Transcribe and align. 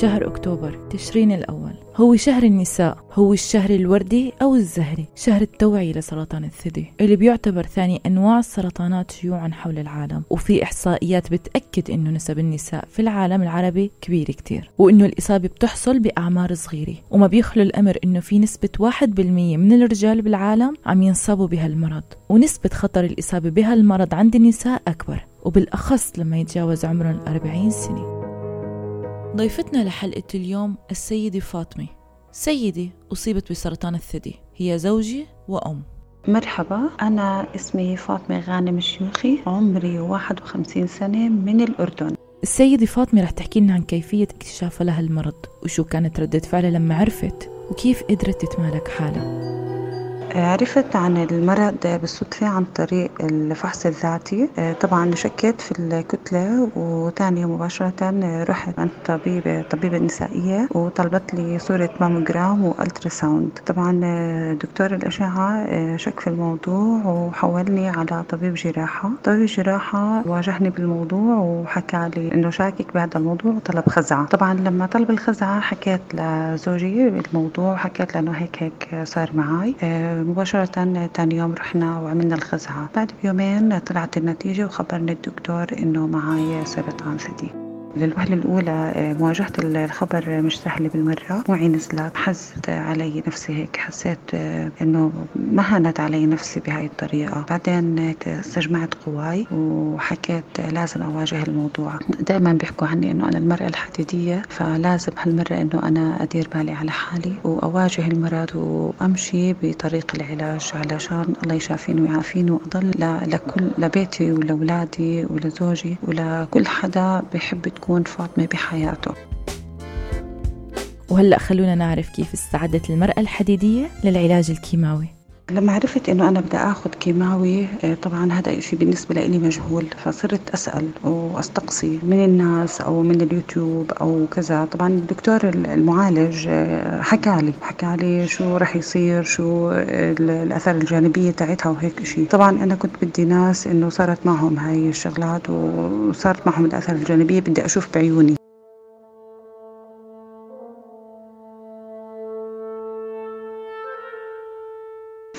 شهر 0.00 0.26
أكتوبر 0.26 0.88
تشرين 0.90 1.32
الأول. 1.32 1.74
هو 1.96 2.16
شهر 2.16 2.42
النساء 2.42 2.98
هو 3.12 3.32
الشهر 3.32 3.70
الوردي 3.70 4.32
أو 4.42 4.54
الزهري. 4.54 5.06
شهر 5.16 5.40
التوعية 5.40 5.92
لسرطان 5.92 6.44
الثدي 6.44 6.92
اللي 7.00 7.16
بيعتبر 7.16 7.62
ثاني 7.62 8.00
أنواع 8.06 8.38
السرطانات 8.38 9.10
شيوعا 9.10 9.48
حول 9.48 9.78
العالم. 9.78 10.22
وفي 10.30 10.62
إحصائيات 10.62 11.30
بتأكد 11.30 11.90
أنه 11.90 12.10
نسب 12.10 12.38
النساء 12.38 12.84
في 12.88 13.02
العالم 13.02 13.42
العربي 13.42 13.90
كبير 14.00 14.26
كتير 14.26 14.70
وأنه 14.78 15.04
الإصابة 15.04 15.48
بتحصل 15.48 15.98
بأعمار 15.98 16.54
صغيرة. 16.54 16.94
وما 17.10 17.26
بيخلو 17.26 17.62
الأمر 17.62 17.98
أنه 18.04 18.20
في 18.20 18.38
نسبة 18.38 18.70
1% 18.78 19.56
من 19.56 19.72
الرجال 19.72 20.22
بالعالم 20.22 20.74
عم 20.86 21.02
ينصابوا 21.02 21.46
بهالمرض. 21.46 22.04
ونسبة 22.28 22.70
خطر 22.72 23.04
الإصابة 23.04 23.50
بهالمرض 23.50 24.14
عند 24.14 24.34
النساء 24.34 24.82
أكبر 24.88 25.26
وبالأخص 25.44 26.12
لما 26.18 26.38
يتجاوز 26.38 26.84
عمرهم 26.84 27.20
40 27.26 27.70
سنة. 27.70 28.17
ضيفتنا 29.38 29.84
لحلقة 29.84 30.22
اليوم 30.34 30.76
السيدة 30.90 31.40
فاطمة. 31.40 31.86
سيدة 32.32 32.90
أصيبت 33.12 33.50
بسرطان 33.52 33.94
الثدي. 33.94 34.34
هي 34.56 34.78
زوجي 34.78 35.26
وأم. 35.48 35.82
مرحبا 36.28 36.90
أنا 37.02 37.54
اسمي 37.54 37.96
فاطمة 37.96 38.40
غانم 38.40 38.76
الشيوخي 38.78 39.38
عمري 39.46 39.98
51 40.00 40.86
سنة 40.86 41.28
من 41.28 41.60
الأردن. 41.60 42.14
السيدة 42.42 42.86
فاطمة 42.86 43.22
رح 43.22 43.30
تحكي 43.30 43.60
لنا 43.60 43.74
عن 43.74 43.82
كيفية 43.82 44.24
اكتشافها 44.24 44.84
لها 44.84 45.00
المرض 45.00 45.46
وشو 45.62 45.84
كانت 45.84 46.20
ردة 46.20 46.38
فعلها 46.38 46.70
لما 46.70 46.94
عرفت 46.94 47.50
وكيف 47.70 48.02
قدرت 48.02 48.44
تتمالك 48.44 48.88
حالها. 48.88 49.77
عرفت 50.34 50.96
عن 50.96 51.16
المرض 51.16 51.74
بالصدفة 52.00 52.46
عن 52.46 52.64
طريق 52.64 53.10
الفحص 53.20 53.86
الذاتي. 53.86 54.48
طبعا 54.80 55.14
شكيت 55.14 55.60
في 55.60 55.72
الكتلة 55.78 56.68
وتاني 56.76 57.46
مباشرة 57.46 57.92
رحت 58.48 58.78
عند 58.78 58.90
طبيبة 59.06 59.62
طبيبة 59.62 59.98
نسائية 59.98 60.68
وطلبت 60.74 61.34
لي 61.34 61.58
صورة 61.58 61.90
mammogram 62.00 62.64
و 62.64 63.08
ultrasound 63.08 63.50
طبعا 63.66 63.92
دكتور 64.62 64.94
الأشعة 64.94 65.66
شك 65.96 66.20
في 66.20 66.26
الموضوع 66.26 67.02
وحولني 67.06 67.88
على 67.88 68.22
طبيب 68.28 68.54
جراحة. 68.54 69.10
طبيب 69.24 69.40
الجراحة 69.40 70.22
واجهني 70.28 70.70
بالموضوع 70.70 71.36
وحكى 71.38 72.10
لي 72.16 72.34
إنه 72.34 72.50
شاكك 72.50 72.94
بهذا 72.94 73.16
الموضوع 73.18 73.52
وطلب 73.52 73.88
خزعة. 73.88 74.26
طبعا 74.26 74.54
لما 74.54 74.86
طلب 74.86 75.10
الخزعة 75.10 75.60
حكيت 75.60 76.00
لزوجي 76.14 77.10
بالموضوع 77.10 77.72
وحكيت 77.72 78.14
له 78.14 78.20
انه 78.20 78.32
هيك 78.32 78.56
هيك 78.62 79.04
صار 79.04 79.30
معي 79.34 79.74
مباشرة 80.22 80.64
تاني 81.14 81.36
يوم 81.36 81.54
رحنا 81.54 81.98
وعملنا 81.98 82.34
الخزعة 82.34 82.88
بعد 82.96 83.12
بيومين 83.22 83.78
طلعت 83.78 84.16
النتيجة 84.16 84.64
وخبرني 84.66 85.12
الدكتور 85.12 85.66
إنه 85.78 86.06
معي 86.06 86.64
سرطان 86.64 87.18
ثدي. 87.18 87.67
للوهلة 87.96 88.34
الأولى 88.34 88.92
آه، 88.96 89.12
مواجهة 89.12 89.52
الخبر 89.58 90.40
مش 90.42 90.58
سهلة 90.60 90.88
بالمرة. 90.88 91.44
وعي 91.48 91.68
نزلت 91.68 92.16
حزت 92.16 92.68
علي 92.68 93.22
نفسي 93.26 93.52
هيك. 93.52 93.76
حسيت 93.76 94.18
آه، 94.34 94.70
إنه 94.82 95.12
ما 95.36 95.76
هانت 95.76 96.00
علي 96.00 96.26
نفسي 96.26 96.60
بهاي 96.60 96.86
الطريقة. 96.86 97.44
بعدين 97.50 98.14
استجمعت 98.26 98.94
قواي 99.06 99.46
وحكيت 99.52 100.44
لازم 100.72 101.02
أواجه 101.02 101.42
الموضوع. 101.42 101.98
دائما 102.20 102.52
بيحكوا 102.52 102.86
عني 102.86 103.10
إنه 103.10 103.28
أنا 103.28 103.38
المرأة 103.38 103.66
الحديدية 103.66 104.42
فلازم 104.48 105.12
هالمرة 105.22 105.52
إنه 105.54 105.82
أنا 105.88 106.22
أدير 106.22 106.48
بالي 106.54 106.72
على 106.72 106.90
حالي 106.90 107.32
وأواجه 107.44 108.06
المرض 108.08 108.50
وأمشي 108.56 109.52
بطريق 109.62 110.12
العلاج 110.14 110.72
علشان 110.74 111.34
الله 111.42 111.54
يشافيني 111.54 112.00
ويعافيني 112.00 112.50
وأضل 112.50 112.90
لكل 113.26 113.70
لبيتي 113.78 114.32
ولأولادي 114.32 115.24
ولزوجي 115.30 115.96
ولكل 116.02 116.66
حدا 116.66 117.22
بحب 117.34 117.66
تكون 117.80 118.02
فاطمة 118.02 118.46
بحياته. 118.46 119.14
وهلأ 121.08 121.38
خلونا 121.38 121.74
نعرف 121.74 122.08
كيف 122.08 122.32
استعدت 122.34 122.90
المرأة 122.90 123.20
الحديدية 123.20 123.90
للعلاج 124.04 124.50
الكيماوي. 124.50 125.17
لما 125.50 125.72
عرفت 125.72 126.08
إنه 126.08 126.28
أنا 126.28 126.40
بدي 126.40 126.56
اخذ 126.56 126.90
كيماوي 126.90 127.66
آه، 127.84 127.94
طبعا 127.94 128.32
هذا 128.32 128.60
شيء 128.60 128.78
بالنسبة 128.78 129.14
لي 129.14 129.38
مجهول 129.38 129.86
فصرت 130.04 130.50
أسأل 130.54 130.88
وأستقصي 131.04 131.98
من 132.02 132.24
الناس 132.24 132.80
أو 132.80 133.02
من 133.02 133.20
اليوتيوب 133.20 133.92
أو 134.00 134.26
كذا. 134.30 134.64
طبعا 134.64 134.88
الدكتور 134.88 135.40
المعالج 135.44 136.46
آه، 136.48 137.02
حكى 137.02 137.36
لي 137.42 137.52
حكى 137.62 137.96
لي 137.98 138.26
شو 138.26 138.56
راح 138.56 138.76
يصير 138.76 139.22
شو 139.22 139.70
الأثار 139.72 140.74
الجانبية 140.74 141.30
تاعتها 141.30 141.70
وهيك 141.70 142.04
شيء 142.04 142.26
طبعا 142.28 142.50
أنا 142.50 142.74
كنت 142.74 142.92
بدي 143.02 143.24
ناس 143.24 143.66
إنه 143.66 143.88
صارت 143.88 144.26
معهم 144.26 144.58
هاي 144.58 144.88
الشغلات 144.88 145.50
وصارت 145.50 146.46
معهم 146.46 146.64
الأثار 146.64 146.96
الجانبية 146.96 147.40
بدي 147.40 147.64
أشوف 147.64 147.88
بعيوني. 147.94 148.47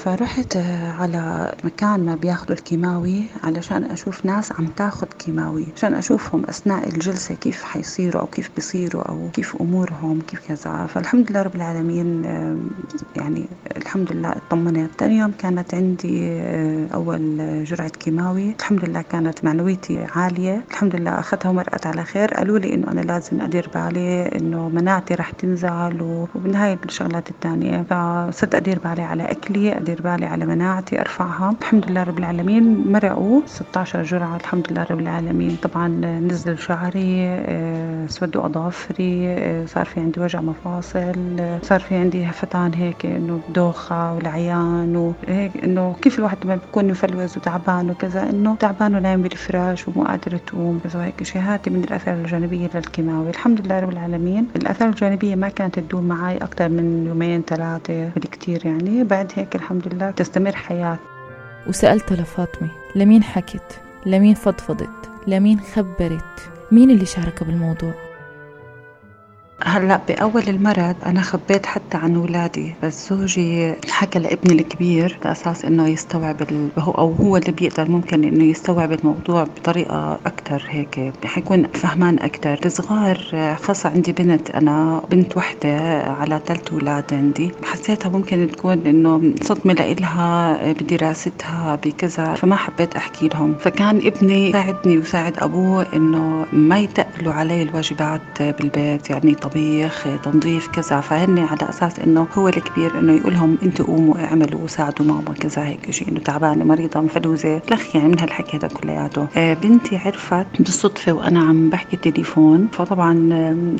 فرحت 0.04 0.58
على 1.00 1.54
مكان 1.64 2.06
ما 2.06 2.16
بياخذوا 2.16 2.58
الكيماوي 2.58 3.24
علشان 3.44 3.84
أشوف 3.84 4.26
ناس 4.26 4.52
عم 4.52 4.68
تاخذ 4.68 5.08
كيماوي 5.08 5.66
عشان 5.76 5.94
أشوفهم 5.94 6.44
أثناء 6.50 6.88
الجلسة 6.90 7.36
كيف 7.36 7.64
حيصيروا 7.64 8.22
أو 8.22 8.28
كيف 8.28 8.50
بيصيروا 8.56 9.02
أو 9.02 9.30
كيف 9.34 9.56
أمورهم 9.62 10.22
كيف 10.22 10.48
كذا. 10.48 10.86
فالحمد 10.86 11.32
لله 11.32 11.42
رب 11.42 11.56
العالمين 11.56 12.24
يعني 13.16 13.46
الحمد 13.78 14.14
لله 14.14 14.30
اطمنت. 14.32 14.92
ثاني 15.00 15.18
يوم 15.18 15.32
كانت 15.32 15.74
عندي 15.74 16.30
آه، 16.32 16.88
أول 16.94 17.64
جرعة 17.64 17.90
كيماوي. 17.90 18.56
الحمد 18.60 18.86
لله 18.86 19.02
كانت 19.02 19.46
معنويتي 19.46 20.06
عالية. 20.16 20.64
الحمد 20.72 20.96
لله 20.96 21.20
أخذتها 21.20 21.50
ومرقت 21.50 21.88
على 21.88 22.04
خير. 22.04 22.34
قالوا 22.34 22.60
لي 22.60 22.74
إنه 22.74 22.92
أنا 22.92 23.02
لازم 23.02 23.42
أدير 23.42 23.70
بالي 23.76 24.26
إنه 24.26 24.70
مناعتي 24.70 25.14
رح 25.14 25.32
تنزل 25.32 26.02
وبنهايه 26.36 26.80
الشغلات 26.86 27.30
الثانية 27.30 27.84
فصرت 27.90 28.56
أدير 28.56 28.80
بالي 28.80 29.02
على 29.02 29.24
أكلي 29.32 29.78
أدير 29.78 29.89
أدير 29.90 30.02
بالي 30.02 30.26
على 30.26 30.46
مناعتي 30.46 31.02
أرفعها. 31.02 31.56
الحمد 31.62 31.92
لله 31.92 32.04
رب 32.04 32.18
العالمين. 32.18 32.92
مرقوا 32.92 33.42
16 33.46 34.04
جرعة. 34.04 34.36
الحمد 34.36 34.72
لله 34.72 34.84
رب 34.92 35.00
العالمين. 35.00 35.58
طبعا 35.64 35.88
نزل 36.20 36.58
شعري 36.58 37.28
آه، 37.30 38.08
سودوا 38.08 38.46
أظافري 38.46 39.28
آه، 39.28 39.66
صار 39.66 39.86
في 39.86 40.00
عندي 40.00 40.20
وجع 40.20 40.42
مفاصل 40.42 41.16
صار 41.62 41.80
في 41.80 41.96
عندي 41.96 42.26
هفتان 42.26 42.74
هيك 42.74 43.06
إنه 43.06 43.40
دوخة 43.56 44.14
والعيان 44.14 44.96
وهيك 44.96 45.52
إنه 45.64 45.96
كيف 46.02 46.20
الواحد 46.20 46.38
لما 46.44 46.56
بيكون 46.56 46.88
مفلوز 46.88 47.38
وتعبان 47.38 47.90
وكذا 47.90 48.30
إنه 48.30 48.56
تعبان 48.56 48.96
ونايم 48.96 49.22
بالفراش 49.22 49.88
ومو 49.88 50.04
قادر 50.04 50.38
تقوم 50.38 50.80
كذا 50.84 51.00
وهيك 51.00 51.24
شيء 51.24 51.42
هاتي 51.42 51.70
من 51.70 51.84
الآثار 51.84 52.16
الجانبية 52.16 52.70
للكيماوي. 52.76 53.30
الحمد 53.30 53.66
لله 53.66 53.80
رب 53.80 53.90
العالمين. 53.90 54.48
الآثار 54.56 54.90
الجانبية 54.90 55.36
ما 55.36 55.50
كانت 55.50 55.80
تدوم 55.80 56.04
معي 56.04 56.38
أكثر 56.38 56.70
من 56.70 57.06
يومين 57.08 57.42
ثلاثة 57.42 58.10
بالكثير 58.10 58.66
يعني. 58.66 59.04
بعد 59.04 59.32
هيك 59.36 59.56
الحمد 59.56 59.79
لله 59.88 60.12
تستمر 60.12 60.56
حياة 60.56 60.98
وسألت 61.68 62.14
لفاطمة 62.14 62.70
لمين 62.96 63.24
حكت 63.24 63.82
لمين 64.06 64.36
فضفضت؟ 64.36 65.10
لمين 65.28 65.60
خبرت؟ 65.60 66.50
مين 66.72 66.92
اللي 66.92 67.06
شارك 67.06 67.44
بالموضوع؟ 67.44 68.09
هلأ 69.64 70.02
بأول 70.08 70.44
المرض 70.48 70.96
أنا 71.06 71.22
خبيت 71.22 71.66
حتى 71.66 71.98
عن 71.98 72.16
اولادي 72.16 72.76
بس 72.84 73.10
زوجي 73.10 73.74
حكى 73.90 74.20
لابني 74.20 74.54
الكبير 74.62 75.20
على 75.24 75.32
أساس 75.32 75.66
إنه 75.66 75.88
يستوعب 75.88 76.36
هو 76.78 76.92
أو 76.92 77.14
هو 77.14 77.38
اللي 77.38 77.52
بيقدر 77.52 77.92
ممكن 77.92 78.24
إنه 78.24 78.44
يستوعب 78.44 78.92
الموضوع 78.92 79.44
بطريقة 79.44 80.20
أكثر 80.26 80.64
هيك 80.70 81.14
حيكون 81.26 81.68
فهمان 81.68 82.20
أكثر 82.20 82.60
الصغار 82.66 83.18
خاصة 83.62 83.90
عندي 83.90 84.12
بنت 84.12 84.50
أنا 84.50 85.02
بنت 85.12 85.38
وحدة 85.38 86.02
على 86.04 86.42
ثلاث 86.46 86.72
أولاد 86.74 87.14
عندي 87.14 87.52
حسيتها 87.64 88.10
ممكن 88.10 88.48
تكون 88.52 88.88
إنه 88.88 89.34
صدمة 89.44 89.74
لإلها 89.74 90.58
بدراستها 90.74 91.76
بكذا 91.86 92.34
فما 92.34 92.56
حبيت 92.56 92.96
أحكي 92.96 93.28
لهم. 93.28 93.56
فكان 93.60 93.98
ابني 93.98 94.52
ساعدني 94.52 94.98
وساعد 94.98 95.34
أبوه 95.40 95.86
إنه 95.96 96.46
ما 96.54 96.80
يتقلوا 96.80 97.34
علي 97.34 97.62
الواجبات 97.62 98.22
بالبيت 98.42 99.10
يعني 99.10 99.36
طبيخ 99.54 100.06
تنظيف 100.24 100.68
كذا. 100.68 101.02
فهن 101.02 101.40
على 101.40 101.70
أساس 101.70 102.00
إنه 102.00 102.28
هو 102.38 102.48
الكبير 102.48 103.00
إنه 103.00 103.14
يقول 103.14 103.34
لهم 103.34 103.58
أنتوا 103.64 103.86
قوموا 103.86 104.24
اعملوا 104.26 104.62
وساعدوا 104.62 105.06
ماما 105.06 105.34
كذا 105.40 105.66
هيك 105.66 105.92
شيء 105.92 106.08
إنه 106.10 106.20
تعبانة 106.20 106.66
مريضة 106.66 107.00
مفلوزة. 107.00 107.62
لخ 107.72 107.96
يعني 107.96 108.08
من 108.08 108.20
هالحكي 108.20 108.58
هذا 108.58 108.68
كلياته. 108.68 109.28
آه 109.38 109.54
بنتي 109.54 109.98
عرفت 109.98 110.46
بالصدفة 110.60 111.12
وأنا 111.12 111.40
عم 111.40 111.70
بحكي 111.70 111.98
تليفون 111.98 112.68
فطبعا 112.72 113.14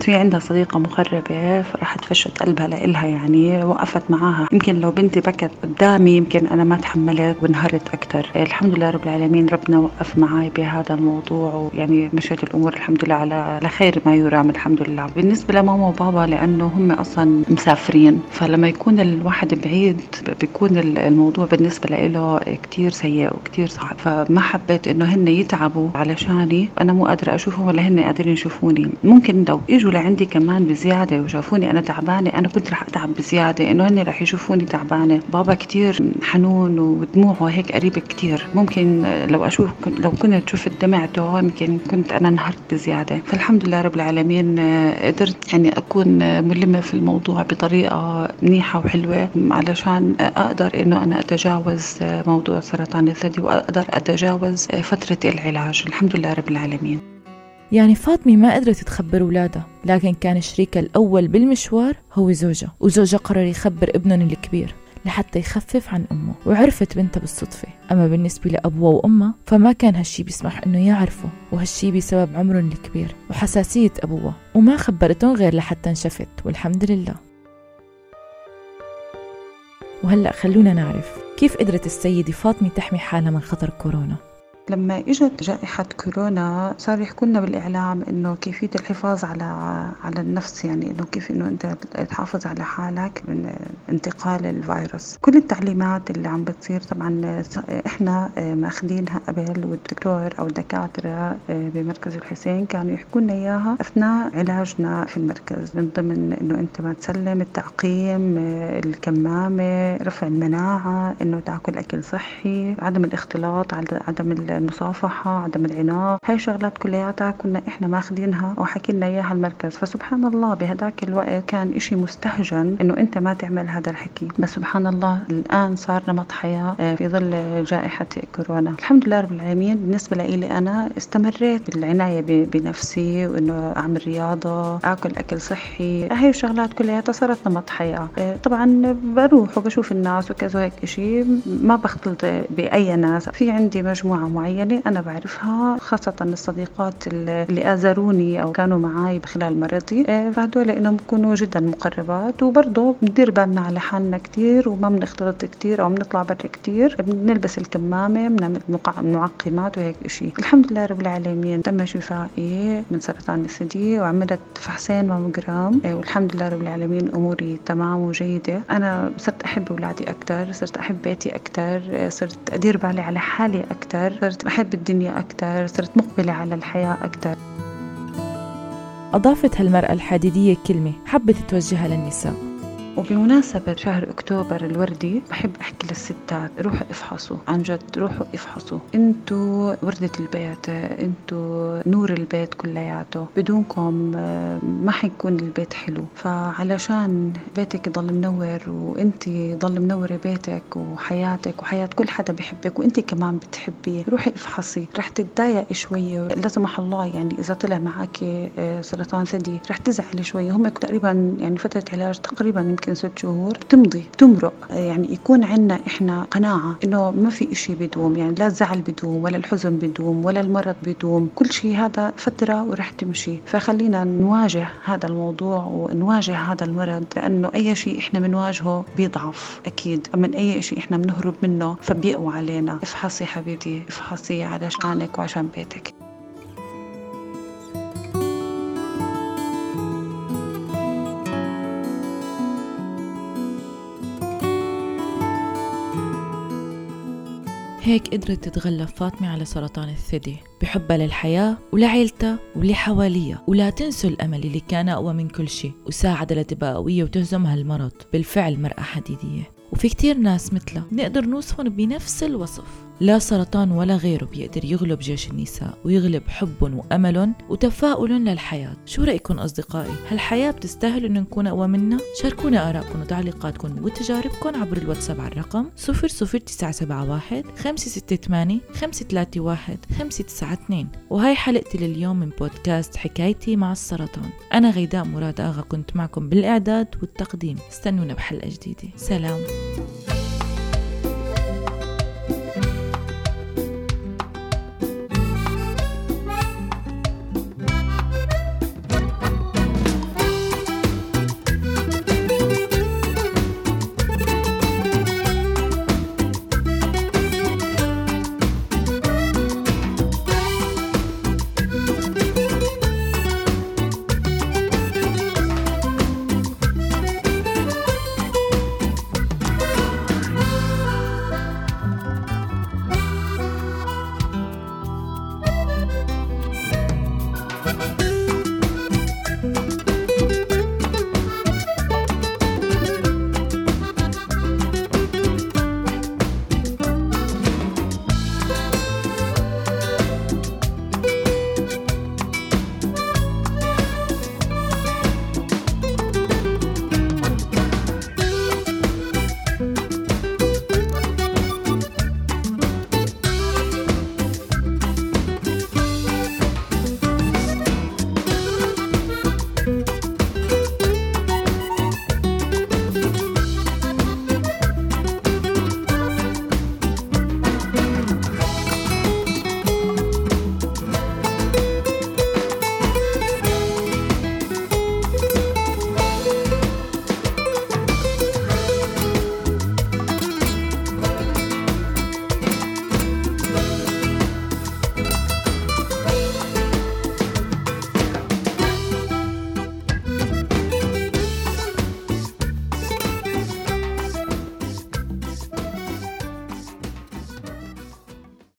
في 0.02 0.16
عندها 0.16 0.40
صديقة 0.40 0.80
مقربه 0.80 1.62
فراحت 1.62 2.06
فشت 2.06 2.44
قلبها 2.44 2.68
لإلها 2.68 3.08
يعني 3.08 3.64
وقفت 3.64 4.12
معاها. 4.12 4.48
يمكن 4.52 4.80
لو 4.80 4.92
بنتي 4.92 5.20
بكت 5.20 5.52
قدامي 5.64 6.12
يمكن 6.18 6.48
أنا 6.48 6.64
ما 6.64 6.76
تحملت 6.76 7.38
وانهارت 7.42 7.94
أكثر 7.94 8.30
آه 8.36 8.44
الحمد 8.44 8.76
لله 8.76 8.90
رب 8.90 9.04
العالمين 9.04 9.48
ربنا 9.50 9.80
وقف 9.80 10.18
معي 10.18 10.50
بهذا 10.58 10.94
الموضوع 10.96 11.70
ويعني 11.74 12.10
مشيت 12.14 12.44
الأمور 12.44 12.74
الحمد 12.74 13.06
لله 13.06 13.16
على 13.16 13.70
خير 13.70 14.02
ما 14.06 14.16
يرام 14.16 14.50
الحمد 14.50 14.82
لله. 14.82 15.06
بالنسبة 15.16 15.59
لماما 15.60 15.88
وبابا 15.88 16.26
لأنه 16.26 16.66
هم 16.66 16.92
أصلا 16.92 17.44
مسافرين. 17.50 18.22
فلما 18.32 18.68
يكون 18.68 19.00
الواحد 19.00 19.54
بعيد 19.54 20.02
بيكون 20.40 20.78
الموضوع 20.78 21.46
بالنسبة 21.46 22.08
له 22.08 22.40
كثير 22.72 22.92
سيء 22.92 23.34
وكثير 23.34 23.68
صعب. 23.68 23.96
فما 23.98 24.42
حبيت 24.42 24.88
إنه 24.88 25.06
هن 25.06 25.28
يتعبوا 25.28 25.90
علشاني. 25.96 26.70
أنا 26.82 26.94
مو 26.94 27.06
قادرة 27.06 27.36
أشوفهم 27.36 27.68
ولا 27.68 27.82
هن 27.88 28.00
قادرين 28.00 28.34
يشوفوني. 28.34 28.90
ممكن 29.04 29.46
لو 29.50 29.62
إجوا 29.70 29.92
لعندي 29.92 30.26
كمان 30.26 30.66
بزيادة 30.66 31.22
وشافوني 31.22 31.72
أنا 31.72 31.82
تعبانة 31.82 32.30
أنا 32.30 32.48
كنت 32.48 32.72
رح 32.72 32.84
أتعب 32.84 33.14
بزيادة. 33.14 33.72
إنه 33.72 33.88
هن 33.88 34.00
رح 34.00 34.22
يشوفوني 34.22 34.66
تعبانة. 34.66 35.20
بابا 35.34 35.54
كثير 35.54 36.00
حنون 36.24 36.80
ودموعه 36.80 37.46
هيك 37.46 37.72
قريبه 37.72 38.02
كثير 38.10 38.48
ممكن 38.56 39.04
لو 39.30 39.46
أشوف 39.46 39.70
لو 40.00 40.12
كنت 40.12 40.50
شفت 40.50 40.72
دمعته 40.82 41.40
يمكن 41.40 41.78
كنت 41.92 42.12
أنا 42.12 42.28
انهارت 42.28 42.58
بزيادة. 42.72 43.20
فالحمد 43.26 43.68
لله 43.68 43.82
رب 43.82 43.96
العالمين 43.96 44.60
قدرت 45.04 45.49
يعني 45.54 45.78
أكون 45.78 46.08
ملمة 46.48 46.82
في 46.82 46.94
الموضوع 46.94 47.42
بطريقة 47.42 48.28
منيحة 48.42 48.80
وحلوة 48.80 49.30
علشان 49.52 50.16
أقدر 50.20 50.82
إنه 50.82 51.04
أنا 51.04 51.20
أتجاوز 51.20 51.98
موضوع 52.02 52.60
سرطان 52.60 53.08
الثدي 53.08 53.42
وأقدر 53.42 53.86
أتجاوز 53.90 54.68
فترة 54.68 55.30
العلاج. 55.30 55.84
الحمد 55.88 56.16
لله 56.16 56.34
رب 56.34 56.48
العالمين. 56.48 57.00
يعني 57.72 57.96
فاطمة 57.96 58.36
ما 58.36 58.56
قدرت 58.56 58.84
تخبر 58.84 59.22
أولادها 59.22 59.66
لكن 59.86 60.14
كان 60.14 60.42
شريكها 60.42 60.80
الأول 60.80 61.28
بالمشوار 61.28 61.96
هو 62.14 62.32
زوجها 62.32 62.74
وزوجها 62.80 63.18
قرر 63.18 63.44
يخبر 63.44 63.92
ابنهم 63.96 64.22
الكبير. 64.22 64.76
لحتى 65.10 65.40
يخفف 65.40 65.94
عن 65.94 66.06
أمه 66.12 66.34
وعرفت 66.46 66.98
بنتها 66.98 67.20
بالصدفة. 67.20 67.68
أما 67.92 68.08
بالنسبة 68.08 68.52
لأبوها 68.52 68.94
وأمها 68.96 69.34
فما 69.46 69.72
كان 69.72 69.96
هالشي 69.96 70.24
بيسمح 70.24 70.64
إنه 70.66 70.88
يعرفوا 70.88 71.30
وهالشي 71.52 71.92
بسبب 71.92 72.36
عمرهم 72.36 72.68
الكبير 72.68 73.16
وحساسية 73.30 73.92
أبوها 74.04 74.34
وما 74.56 74.78
خبرتهم 74.78 75.36
غير 75.36 75.56
لحتى 75.56 75.90
انشفت 75.90 76.28
والحمد 76.46 76.92
لله. 76.92 77.16
وهلأ 80.04 80.32
خلونا 80.32 80.74
نعرف 80.74 81.18
كيف 81.38 81.58
قدرت 81.58 81.86
السيدة 81.86 82.32
فاطمة 82.32 82.70
تحمي 82.70 83.00
حالها 83.00 83.32
من 83.32 83.42
خطر 83.42 83.70
كورونا؟ 83.70 84.16
لما 84.70 84.98
إجت 85.08 85.44
جائحة 85.44 85.86
كورونا 86.04 86.74
صار 86.78 87.02
يحكوا 87.02 87.28
لنا 87.28 87.40
بالإعلام 87.42 88.04
إنه 88.10 88.36
كيفية 88.36 88.70
الحفاظ 88.76 89.26
على 89.26 89.44
على 90.04 90.22
النفس 90.22 90.66
يعني 90.66 90.92
إنه 90.92 91.04
كيف 91.12 91.32
إنه 91.32 91.48
أنت 91.48 91.66
تحافظ 92.10 92.48
على 92.48 92.64
حالك 92.64 93.24
من 93.28 93.54
انتقال 93.90 94.46
الفيروس. 94.46 95.18
كل 95.22 95.38
التعليمات 95.38 96.12
اللي 96.12 96.28
عم 96.28 96.44
بتصير 96.44 96.82
طبعا 96.82 97.42
إحنا 97.86 98.30
مأخذينها 98.38 99.20
قبل 99.28 99.66
والدكتور 99.66 100.30
أو 100.40 100.48
الدكاترة 100.48 101.38
بمركز 101.50 102.16
الحسين 102.16 102.66
كانوا 102.66 102.92
يحكوا 102.94 103.22
لنا 103.22 103.34
إياها 103.34 103.78
أثناء 103.82 104.38
علاجنا 104.38 105.06
في 105.06 105.18
المركز 105.18 105.72
من 105.76 105.90
ضمن 105.96 106.34
إنه 106.42 106.60
أنت 106.60 106.82
ما 106.82 106.94
تسلم 106.94 107.42
التعقيم 107.42 108.36
الكمامة 108.86 109.98
رفع 109.98 110.28
المناعة 110.28 111.16
إنه 111.22 111.40
تاكل 111.40 111.78
أكل 111.78 112.04
صحي 112.04 112.76
عدم 112.80 113.04
الاختلاط 113.04 113.74
عدم 114.08 114.32
المصافحة 114.60 115.44
عدم 115.44 115.66
العناق. 115.66 116.20
هاي 116.26 116.40
شغلات 116.40 116.78
كلياتها 116.78 117.32
كنا 117.32 117.62
إحنا 117.68 117.88
ماخذينها 117.88 118.54
وحكي 118.58 118.92
لنا 118.92 119.06
إياها 119.06 119.34
المركز. 119.34 119.72
فسبحان 119.78 120.26
الله 120.26 120.54
بهداك 120.54 121.04
الوقت 121.04 121.44
كان 121.48 121.74
إشي 121.76 121.96
مستهجن 121.96 122.78
إنه 122.82 122.98
أنت 122.98 123.18
ما 123.18 123.34
تعمل 123.34 123.70
هذا 123.70 123.92
الحكي. 123.92 124.28
بس 124.40 124.50
سبحان 124.50 124.88
الله 124.88 125.20
الآن 125.30 125.76
صار 125.76 126.04
نمط 126.08 126.32
حياة 126.32 126.76
آه، 126.80 126.96
في 126.96 127.08
ظل 127.08 127.64
جائحة 127.64 128.06
كورونا. 128.36 128.70
الحمد 128.70 129.08
لله 129.08 129.22
رب 129.22 129.32
العالمين. 129.32 129.78
بالنسبة 129.78 130.18
لي 130.18 130.58
أنا 130.58 130.90
استمريت 130.98 131.76
بالعناية 131.76 132.46
بنفسي 132.46 133.28
وإنه 133.28 133.74
أعمل 133.78 134.02
رياضة 134.08 134.78
آكل 134.78 135.10
أكل 135.18 135.42
صحي. 135.42 136.08
هاي 136.08 136.30
الشغلات 136.30 136.74
كلياتها 136.74 137.12
صارت 137.12 137.48
نمط 137.48 137.70
حياة. 137.70 138.08
آه، 138.18 138.36
طبعا 138.36 138.96
بروح 139.04 139.58
وبشوف 139.58 139.92
الناس 139.92 140.32
وكذا 140.32 140.60
هيك 140.60 140.74
إشي 140.84 141.24
ما 141.46 141.76
بختلط 141.76 142.26
بأي 142.50 142.96
ناس. 142.96 143.30
في 143.30 143.52
عندي 143.52 143.84
مجموعة 143.84 144.28
معينة 144.28 144.49
معينة 144.50 144.82
أنا 144.88 145.02
بعرفها 145.02 145.78
خاصة 145.80 146.14
الصديقات 146.22 147.08
اللي 147.08 147.74
آزروني 147.74 148.42
أو 148.42 148.52
كانوا 148.52 148.80
معي 148.80 149.22
خلال 149.26 149.60
مرضي. 149.60 150.06
آه، 150.10 150.32
فهدول 150.32 150.70
إنهم 150.70 150.96
بكونوا 150.96 151.36
جدا 151.36 151.60
مقربات 151.60 152.44
وبرضه 152.44 152.96
بندير 153.02 153.32
بالنا 153.32 153.62
على 153.62 153.80
حالنا 153.80 154.18
كثير 154.18 154.70
وما 154.70 154.90
بنختلط 154.90 155.46
كثير 155.46 155.82
أو 155.82 155.90
بنطلع 155.90 156.24
برا 156.24 156.36
كثير 156.36 156.96
بنلبس 157.00 157.58
الكمامة 157.58 158.28
بنعمل 158.28 158.62
معقمات 159.04 159.78
وهيك 159.78 160.08
شيء 160.08 160.34
الحمد 160.40 160.72
لله 160.72 160.86
رب 160.86 161.02
العالمين 161.02 161.62
تم 161.64 161.86
شفائي 161.86 162.84
من 162.92 163.00
سرطان 163.00 163.42
الثدي 163.46 164.00
وعملت 164.00 164.40
فحصين 164.56 165.08
ماموجرام. 165.08 165.82
آه، 165.86 165.96
والحمد 165.96 166.36
لله 166.36 166.50
رب 166.50 166.62
العالمين 166.62 167.10
أموري 167.16 167.60
تمام 167.66 168.00
وجيدة. 168.00 168.62
أنا 168.72 169.12
صرت 169.18 169.44
أحب 169.44 169.72
أولادي 169.72 170.10
أكثر 170.10 170.52
صرت 170.52 170.78
أحب 170.78 171.02
بيتي 171.04 171.36
أكثر 171.36 171.82
آه، 171.92 172.10
صرت 172.10 172.54
أدير 172.54 172.78
بالي 172.78 173.02
على 173.02 173.20
حالي 173.20 173.64
أكثر 173.72 174.29
صرت 174.30 174.46
أحب 174.46 174.74
الدنيا 174.74 175.20
أكثر 175.20 175.68
صرت 175.68 175.98
مقبلة 175.98 176.32
على 176.32 176.56
الحياة 176.56 176.98
أكثر 177.04 177.36
أضافت 179.14 179.62
هالمرأة 179.62 179.94
الحديدية 179.94 180.56
كلمة 180.68 180.94
حبت 181.06 181.36
توجهها 181.50 181.88
للنساء. 181.88 182.49
وبمناسبة 183.00 183.76
شهر 183.76 184.10
أكتوبر 184.10 184.66
الوردي 184.66 185.22
بحب 185.30 185.52
أحكي 185.62 185.88
للستات 185.88 186.52
روحوا 186.62 186.88
افحصوا 186.92 187.38
عن 187.48 187.62
جد 187.62 187.82
روحوا 187.98 188.26
افحصوا. 188.34 188.80
أنتوا 188.96 189.76
وردة 189.86 190.10
البيت 190.20 190.70
أنتوا 190.70 191.82
نور 191.90 192.10
البيت 192.10 192.54
كلياته. 192.54 193.26
بدونكم 193.38 194.12
آه، 194.16 194.60
ما 194.64 194.92
حيكون 194.92 195.40
البيت 195.40 195.74
حلو. 195.74 196.04
فعلشان 196.16 197.34
بيتك 197.56 197.88
يضل 197.88 198.14
منور 198.14 198.60
وانت 198.68 199.30
ضل 199.66 199.80
منورة 199.82 200.20
بيتك 200.24 200.64
وحياتك 200.76 201.62
وحياة 201.62 201.90
كل 201.96 202.10
حدا 202.10 202.34
بحبك 202.34 202.80
وانت 202.80 203.00
كمان 203.00 203.38
بتحبيه 203.38 204.04
روحي 204.10 204.30
افحصي. 204.32 204.86
رح 204.98 205.08
تتضايق 205.08 205.74
شوية 205.74 206.28
لا 206.28 206.48
سمح 206.48 206.80
الله 206.80 207.06
يعني 207.06 207.36
إذا 207.40 207.54
طلع 207.54 207.78
معك 207.78 208.24
آه، 208.24 208.82
سرطان 208.82 209.26
ثدي 209.26 209.60
رح 209.70 209.78
تزعلي 209.78 210.24
شوية 210.24 210.52
هم 210.52 210.68
تقريبا 210.68 211.36
يعني 211.40 211.58
فترة 211.58 211.84
علاج 211.94 212.20
تقريبا 212.20 212.62
يمكن 212.62 212.89
يمكن 212.90 213.02
ست 213.10 213.20
شهور 213.20 213.52
بتمضي 213.54 214.04
بتمرق 214.14 214.54
يعني 214.70 215.14
يكون 215.14 215.44
عندنا 215.44 215.80
إحنا 215.88 216.24
قناعة 216.32 216.76
إنه 216.84 217.12
ما 217.12 217.30
في 217.30 217.52
إشي 217.52 217.76
بدوم 217.76 218.16
يعني 218.16 218.36
لا 218.36 218.48
الزعل 218.48 218.82
بدوم 218.82 219.24
ولا 219.24 219.38
الحزن 219.38 219.78
بدوم 219.78 220.26
ولا 220.26 220.42
المرض 220.42 220.76
بدوم 220.84 221.30
كل 221.36 221.52
شيء 221.52 221.76
هذا 221.76 222.14
فترة 222.18 222.64
ورح 222.64 222.90
تمشي. 222.90 223.38
فخلينا 223.46 224.04
نواجه 224.04 224.68
هذا 224.86 225.08
الموضوع 225.08 225.64
ونواجه 225.66 226.36
هذا 226.36 226.66
المرض 226.66 227.06
لأنه 227.16 227.52
أي 227.56 227.76
شيء 227.76 228.00
إحنا 228.00 228.20
بنواجهه 228.20 228.86
بيضعف 228.98 229.62
أكيد. 229.66 230.08
من 230.16 230.34
أي 230.36 230.62
شيء 230.62 230.78
إحنا 230.80 230.98
بنهرب 230.98 231.36
منه 231.44 231.76
فبيقوى 231.82 232.34
علينا. 232.34 232.80
افحصي 232.84 233.26
حبيبتي 233.26 233.84
افحصي 233.90 234.44
علشانك 234.44 235.20
وعشان 235.20 235.48
بيتك. 235.56 235.99
هيك 247.90 248.08
قدرت 248.08 248.48
تتغلب 248.50 248.88
فاطمة 248.88 249.28
على 249.28 249.46
سرطان 249.46 249.90
الثدي 249.90 250.38
بحبها 250.62 250.98
للحياة 250.98 251.58
ولعيلتها 251.72 252.40
واللي 252.56 252.76
حواليها 252.76 253.44
ولا 253.48 253.70
تنسوا 253.70 254.10
الأمل 254.10 254.44
اللي 254.44 254.60
كان 254.60 254.90
أقوى 254.90 255.14
من 255.14 255.28
كل 255.28 255.50
شيء 255.50 255.72
وساعد 255.86 256.34
لتبقى 256.34 256.74
قوية 256.74 257.04
وتهزم 257.04 257.46
هالمرض 257.46 257.92
بالفعل 258.14 258.62
مرأة 258.62 258.82
حديدية. 258.82 259.52
وفي 259.72 259.90
كتير 259.90 260.18
ناس 260.18 260.54
مثلها 260.54 260.84
نقدر 260.92 261.26
نوصفهم 261.26 261.70
بنفس 261.70 262.24
الوصف. 262.24 262.89
لا 263.02 263.20
سرطان 263.20 263.72
ولا 263.72 263.96
غيره 263.96 264.26
بيقدر 264.26 264.66
يغلب 264.66 265.00
جيش 265.00 265.30
النساء 265.30 265.78
ويغلب 265.86 266.24
حبهم 266.28 266.80
وأملهم 266.80 267.36
وتفاؤلهم 267.50 268.28
للحياة. 268.28 268.78
شو 268.86 269.04
رأيكم 269.04 269.40
أصدقائي؟ 269.40 269.92
هالحياة 270.10 270.52
بتستاهل 270.52 271.06
إنه 271.06 271.20
نكون 271.20 271.48
أقوى 271.48 271.68
منها؟ 271.68 272.00
شاركونا 272.22 272.70
آرائكم 272.70 273.02
وتعليقاتكم 273.02 273.84
وتجاربكم 273.84 274.62
عبر 274.62 274.78
الواتساب 274.78 275.22
على 275.22 275.32
الرقم 275.32 275.70
00971 275.78 277.44
568 277.58 278.60
531 278.74 279.78
592 279.98 280.88
وهي 281.10 281.36
حلقتي 281.36 281.78
لليوم 281.78 282.20
من 282.20 282.30
بودكاست 282.30 282.96
حكايتي 282.96 283.56
مع 283.56 283.72
السرطان. 283.72 284.30
أنا 284.54 284.72
غيداء 284.72 285.06
مراد 285.06 285.42
آغا 285.42 285.62
كنت 285.62 285.96
معكم 285.96 286.30
بالإعداد 286.30 286.88
والتقديم. 287.02 287.58
استنونا 287.72 288.14
بحلقة 288.14 288.50
جديدة. 288.50 288.90
سلام. 288.96 289.40